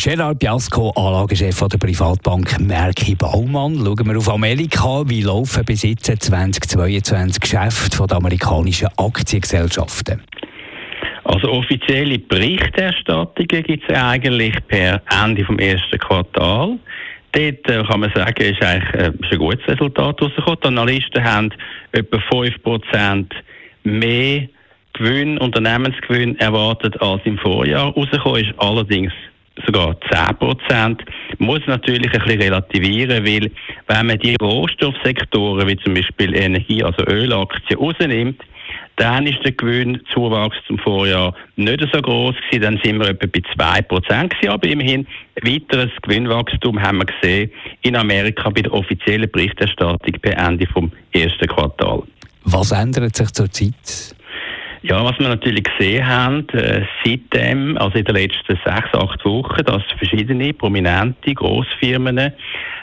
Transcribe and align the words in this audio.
Gerard 0.00 0.38
Biasco, 0.38 0.92
Anlagechef 0.94 1.58
der 1.58 1.76
Privatbank 1.76 2.60
Merki 2.60 3.16
Baumann. 3.16 3.74
Schauen 3.74 4.06
wir 4.06 4.16
auf 4.16 4.28
Amerika. 4.28 5.02
Wie 5.08 5.22
laufen 5.22 5.64
bis 5.64 5.82
jetzt 5.82 6.06
2022 6.06 7.40
Geschäfte 7.40 8.06
der 8.06 8.16
amerikanischen 8.18 8.86
Aktiengesellschaften? 8.96 10.22
Also 11.24 11.50
offizielle 11.50 12.16
Berichterstattungen 12.16 13.64
gibt 13.64 13.90
es 13.90 13.96
eigentlich 13.96 14.54
per 14.68 15.02
Ende 15.24 15.44
vom 15.44 15.58
ersten 15.58 15.98
Quartal. 15.98 16.78
Dort 17.32 17.68
äh, 17.68 17.82
kann 17.82 17.98
man 17.98 18.12
sagen, 18.14 18.40
ist 18.40 18.62
eigentlich 18.62 18.94
äh, 18.94 19.10
ist 19.20 19.32
ein 19.32 19.38
gutes 19.38 19.66
Resultat 19.66 20.22
rausgekommen. 20.22 20.60
Die 20.62 20.68
Analysten 20.68 21.24
haben 21.24 21.50
etwa 21.90 22.18
5% 22.18 23.26
mehr 23.82 24.48
Gewinn, 24.92 25.38
Unternehmensgewinn 25.38 26.38
erwartet 26.38 27.02
als 27.02 27.20
im 27.24 27.36
Vorjahr. 27.38 27.92
Rausgekommen 27.94 28.44
ist 28.44 28.54
allerdings 28.58 29.12
sogar 29.66 29.96
10 30.10 30.36
Prozent. 30.36 31.02
Muss 31.38 31.60
natürlich 31.66 32.12
ein 32.12 32.20
bisschen 32.22 32.42
relativieren, 32.42 33.24
weil 33.24 33.50
wenn 33.86 34.06
man 34.06 34.18
die 34.18 34.36
Rohstoffsektoren 34.40 35.66
wie 35.68 35.76
zum 35.78 35.94
Beispiel 35.94 36.34
Energie, 36.34 36.82
also 36.82 37.04
Ölaktien 37.06 37.78
rausnimmt, 37.78 38.42
dann 38.96 39.26
ist 39.26 39.38
der 39.44 39.52
Gewinnzuwachs 39.52 40.56
zum 40.66 40.78
Vorjahr 40.78 41.32
nicht 41.56 41.80
so 41.92 42.02
groß 42.02 42.34
gewesen. 42.50 42.62
Dann 42.62 42.80
sind 42.82 42.98
wir 42.98 43.08
etwa 43.08 43.26
bei 43.26 43.42
2 43.54 43.82
Prozent 43.82 44.34
gewesen. 44.34 44.52
Aber 44.52 44.66
immerhin 44.66 45.06
weiteres 45.42 45.90
Gewinnwachstum 46.02 46.82
haben 46.82 46.98
wir 46.98 47.06
gesehen 47.06 47.50
in 47.82 47.94
Amerika 47.94 48.50
bei 48.50 48.62
der 48.62 48.72
offiziellen 48.72 49.30
Berichterstattung 49.30 50.16
bei 50.20 50.30
Ende 50.30 50.66
vom 50.66 50.90
ersten 51.12 51.46
Quartal. 51.46 52.02
Was 52.44 52.72
ändert 52.72 53.14
sich 53.14 53.30
zurzeit? 53.32 54.16
Ja, 54.82 55.04
was 55.04 55.18
wir 55.18 55.28
natürlich 55.28 55.64
gesehen 55.64 56.06
haben, 56.06 56.48
äh, 56.50 56.82
seitdem, 57.04 57.76
also 57.78 57.98
in 57.98 58.04
den 58.04 58.14
letzten 58.14 58.56
sechs, 58.64 58.94
acht 58.94 59.24
Wochen, 59.24 59.64
dass 59.64 59.82
verschiedene 59.98 60.52
prominente 60.52 61.34
Grossfirmen 61.34 62.32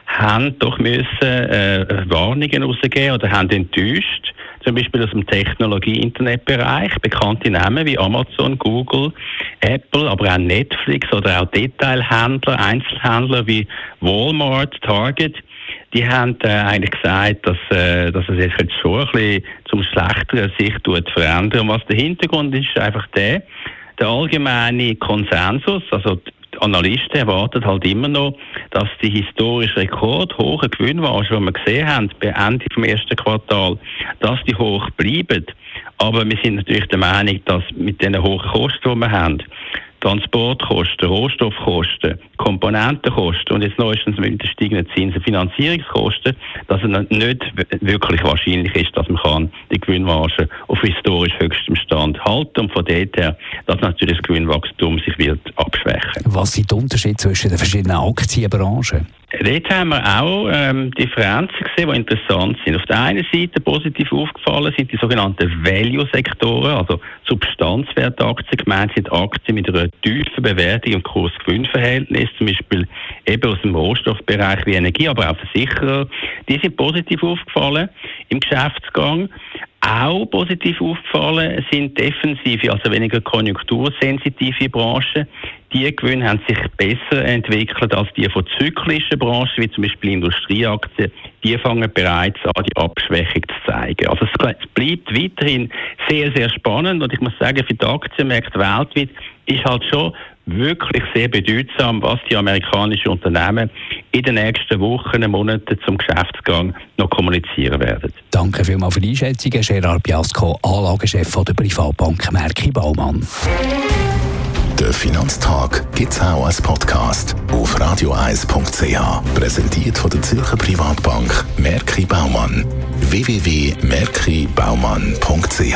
haben 0.06 0.60
doch 0.60 0.78
müssen 0.78 1.06
äh, 1.22 2.04
Warnungen 2.08 2.64
rausgeben 2.64 3.14
oder 3.14 3.32
haben 3.32 3.50
enttäuscht. 3.50 4.34
Zum 4.66 4.76
Beispiel 4.76 5.04
aus 5.04 5.12
dem 5.12 5.26
Technologie-Internetbereich. 5.28 6.96
Bekannte 7.02 7.52
Namen 7.52 7.86
wie 7.86 8.00
Amazon, 8.00 8.58
Google, 8.58 9.14
Apple, 9.62 10.10
aber 10.10 10.34
auch 10.34 10.38
Netflix 10.38 11.12
oder 11.14 11.42
auch 11.42 11.46
Detailhändler, 11.52 12.60
Einzelhändler 12.60 13.46
wie 13.46 13.68
Walmart, 14.02 14.82
Target 14.82 15.36
die 15.94 16.08
haben 16.08 16.38
äh, 16.44 16.50
eigentlich 16.50 16.92
gesagt, 16.92 17.48
dass, 17.48 17.58
äh, 17.70 18.12
dass 18.12 18.28
es 18.28 18.38
jetzt 18.38 18.74
schon 18.82 19.02
ein 19.02 19.08
bisschen 19.12 19.44
zum 19.70 19.84
Schlechteren 19.84 20.52
sich 20.60 20.74
tut. 20.84 21.08
Und 21.16 21.70
was 21.70 21.86
der 21.88 21.96
Hintergrund 21.96 22.54
ist, 22.54 22.68
ist 22.68 22.80
einfach 22.80 23.08
der, 23.16 23.44
der 24.00 24.08
allgemeine 24.08 24.96
Konsensus, 24.96 25.84
also 25.92 26.16
die 26.16 26.32
Analysten 26.62 27.16
erwarten 27.16 27.66
halt 27.66 27.86
immer 27.86 28.08
noch, 28.08 28.38
dass 28.72 28.90
die 29.02 29.10
historisch 29.10 29.76
rekordhohen 29.76 30.70
Gewinnmargen, 30.70 31.38
die 31.40 31.46
wir 31.46 31.52
gesehen 31.52 31.88
haben, 31.88 32.10
bei 32.20 32.28
Ende 32.28 32.66
vom 32.74 32.84
ersten 32.84 33.16
Quartal, 33.16 33.78
dass 34.20 34.44
die 34.48 34.56
hoch 34.56 34.90
bleiben. 34.92 35.46
Aber 35.98 36.26
wir 36.26 36.38
sind 36.44 36.56
natürlich 36.56 36.88
der 36.88 37.00
Meinung, 37.00 37.40
dass 37.46 37.64
mit 37.76 38.02
den 38.02 38.22
hohen 38.22 38.40
Kosten, 38.40 38.90
die 38.90 38.96
wir 38.96 39.12
haben, 39.12 39.44
Transportkosten, 40.06 41.08
Rohstoffkosten, 41.08 42.20
Komponentenkosten 42.38 43.56
und 43.56 43.64
jetzt 43.64 43.80
neuestens 43.80 44.20
mit 44.20 44.40
den 44.40 44.48
steigenden 44.48 44.88
Zinsen 44.96 45.20
Finanzierungskosten, 45.20 46.36
dass 46.68 46.84
es 46.84 47.10
nicht 47.10 47.44
wirklich 47.82 48.24
wahrscheinlich 48.24 48.76
ist, 48.76 48.96
dass 48.96 49.10
man 49.10 49.18
kann 49.24 49.52
die 49.72 49.80
Gewinnmarge 49.80 50.48
auf 50.68 50.80
historisch 50.82 51.34
höchstem 51.40 51.76
Stand 51.76 52.24
halten 52.24 52.60
und 52.60 52.74
von 52.74 52.86
dort 52.86 53.18
her, 53.18 53.36
dass 53.66 53.82
natürlich 53.82 54.18
das 54.18 54.28
Gewinnwachstum 54.28 55.00
sich 55.00 55.18
wird 55.18 55.40
abschwächen. 55.56 55.85
Was 56.46 56.54
sind 56.54 56.70
die 56.70 56.76
Unterschiede 56.76 57.16
zwischen 57.16 57.50
den 57.50 57.58
verschiedenen 57.58 57.98
Aktienbranchen? 57.98 59.08
Dort 59.42 59.70
haben 59.72 59.90
wir 59.90 60.22
auch 60.22 60.48
ähm, 60.52 60.92
Differenzen 60.92 61.58
gesehen, 61.58 61.90
die 61.90 61.98
interessant 61.98 62.58
sind. 62.64 62.76
Auf 62.76 62.86
der 62.86 63.02
einen 63.02 63.26
Seite 63.34 63.60
positiv 63.60 64.12
aufgefallen 64.12 64.72
sind 64.78 64.92
die 64.92 64.98
sogenannten 64.98 65.66
Value-Sektoren, 65.66 66.78
also 66.78 67.00
Substanzwertaktien. 67.28 68.64
Gemeint 68.64 68.92
sind 68.94 69.12
Aktien 69.12 69.56
mit 69.56 69.68
einer 69.68 69.90
tiefen 70.04 70.44
Bewertung 70.44 70.94
im 70.94 71.02
Kurs-Gewinn-Verhältnis, 71.04 72.30
zum 72.38 72.46
Beispiel 72.46 72.88
eben 73.26 73.52
aus 73.52 73.60
dem 73.64 73.74
Rohstoffbereich 73.74 74.68
wie 74.68 74.76
Energie, 74.76 75.10
aber 75.10 75.32
auch 75.32 75.38
Versicherer. 75.38 76.08
Die 76.48 76.60
sind 76.60 76.78
positiv 76.78 77.24
aufgefallen 77.24 77.90
im 78.30 78.40
Geschäftsgang. 78.40 79.30
Auch 79.88 80.26
positiv 80.26 80.82
aufgefallen 80.82 81.64
sind 81.72 82.00
defensive, 82.00 82.72
also 82.72 82.92
weniger 82.92 83.22
konjunktursensitive 83.22 84.68
Branchen. 84.68 85.28
Die 85.72 85.96
Gewinne 85.96 86.28
haben 86.28 86.42
sich 86.48 86.58
besser 86.78 87.24
entwickelt 87.24 87.94
als 87.94 88.08
die 88.18 88.28
von 88.30 88.44
zyklischen 88.58 89.20
Branchen, 89.20 89.52
wie 89.58 89.70
zum 89.70 89.84
Beispiel 89.84 90.14
Industrieaktien. 90.14 91.12
Die 91.44 91.56
fangen 91.60 91.92
bereits 91.94 92.40
an, 92.46 92.64
die 92.64 92.76
Abschwächung 92.78 93.44
zu 93.44 93.72
zeigen. 93.72 94.08
Also 94.08 94.26
es 94.26 94.32
bleibt 94.74 95.12
weiterhin 95.12 95.70
sehr, 96.10 96.32
sehr 96.36 96.50
spannend 96.50 97.04
und 97.04 97.14
ich 97.14 97.22
muss 97.22 97.34
sagen, 97.40 97.64
für 97.64 97.74
die 97.76 97.86
Aktienmärkte 97.86 98.58
weltweit 98.58 99.10
ist 99.46 99.66
halt 99.66 99.84
schon 99.86 100.14
wirklich 100.46 101.04
sehr 101.14 101.28
bedeutsam, 101.28 102.02
was 102.02 102.20
die 102.30 102.36
amerikanischen 102.36 103.10
Unternehmen 103.10 103.70
in 104.12 104.24
den 104.24 104.36
nächsten 104.36 104.80
Wochen, 104.80 105.24
und 105.24 105.32
Monaten 105.32 105.78
zum 105.86 105.98
Geschäftsgang 105.98 106.76
noch 106.98 107.10
kommunizieren 107.10 107.80
werden. 107.80 108.14
Danke 108.32 108.64
vielmals 108.64 108.94
für 108.94 109.02
die 109.02 109.10
Einschätzung, 109.10 109.52
Gerard 109.52 110.04
Biasco, 110.04 110.58
Anlagechef 110.64 111.36
der 111.44 111.54
Privatbank 111.54 112.32
Merki 112.32 112.72
Baumann. 112.72 113.28
Der 114.80 114.94
Finanztag 114.94 115.86
gibt 115.96 116.12
es 116.12 116.22
auch 116.22 116.46
als 116.46 116.62
Podcast 116.62 117.36
auf 117.52 117.80
radioeis.ch. 117.80 119.34
Präsentiert 119.34 119.98
von 119.98 120.12
der 120.12 120.22
Zürcher 120.22 120.58
Privatbank 120.58 121.46
Merki 121.58 122.06
Baumann. 122.06 122.66
www.merkibaumann.ch 123.00 125.76